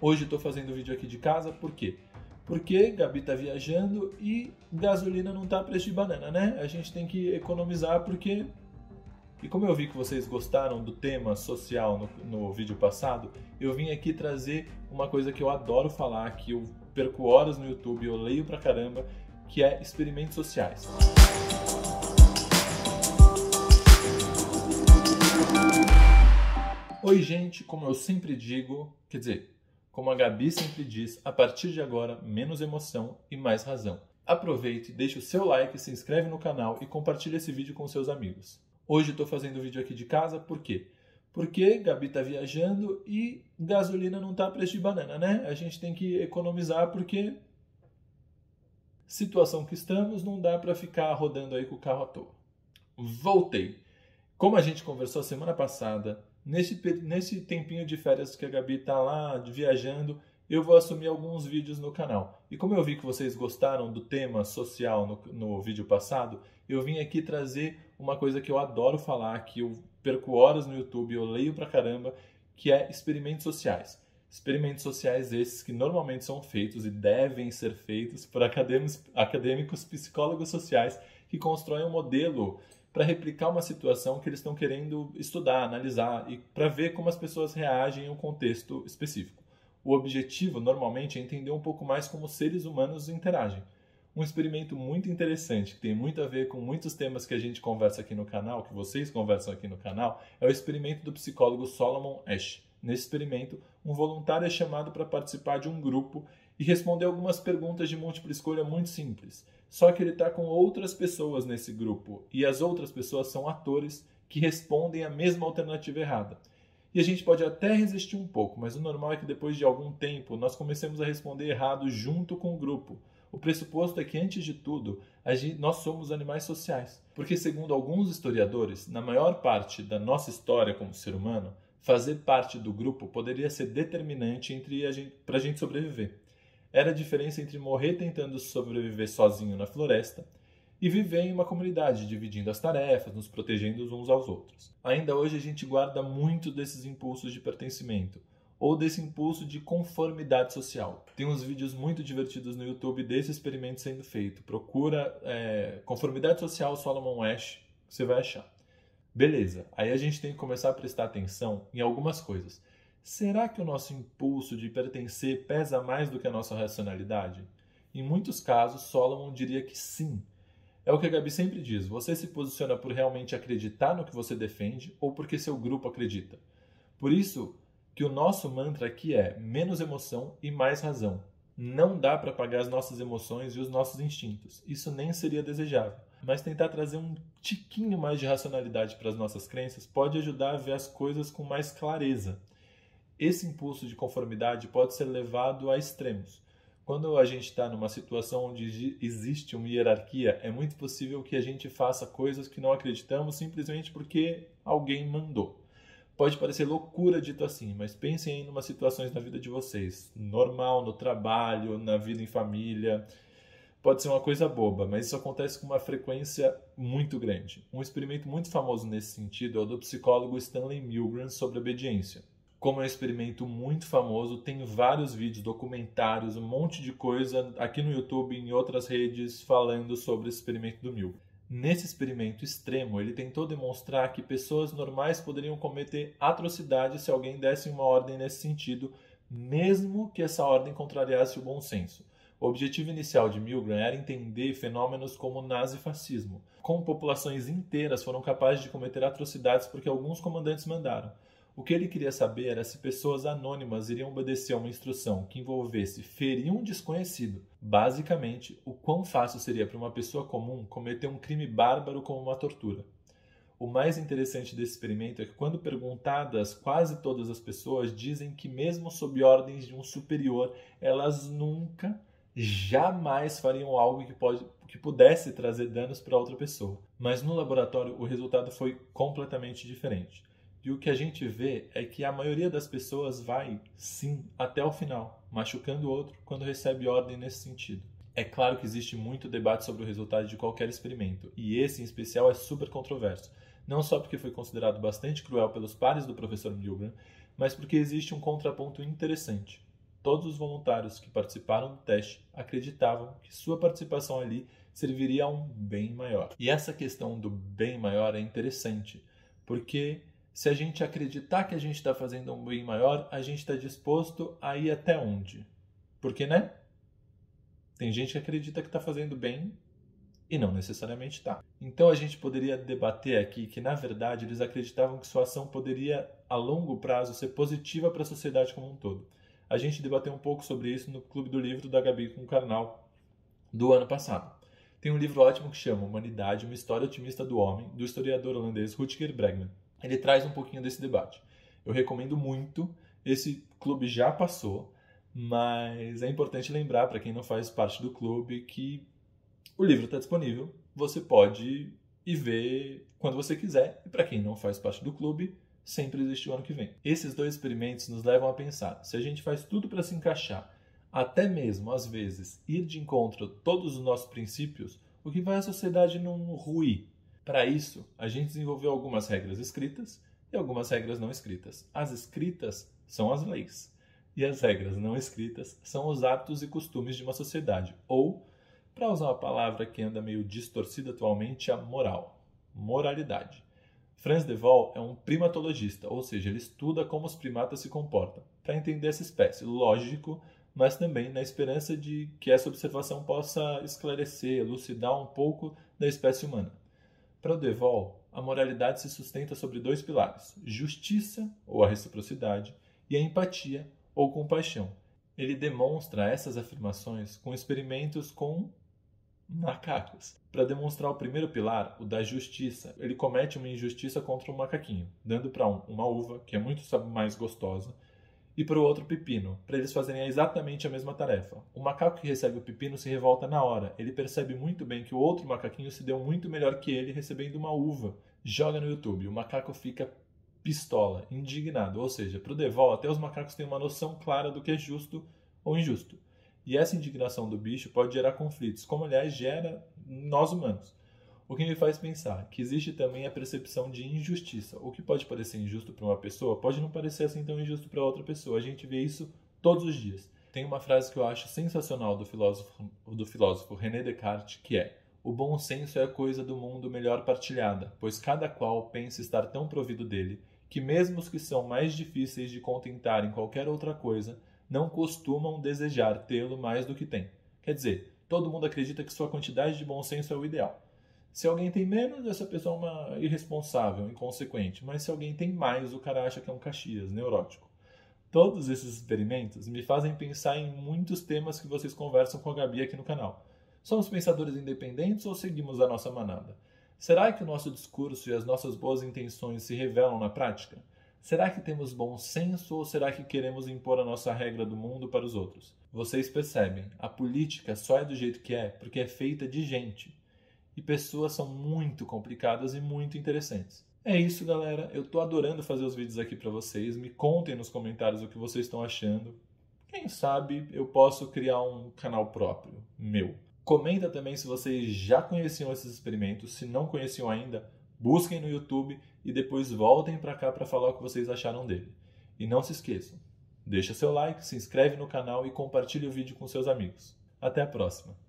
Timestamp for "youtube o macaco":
428.68-429.54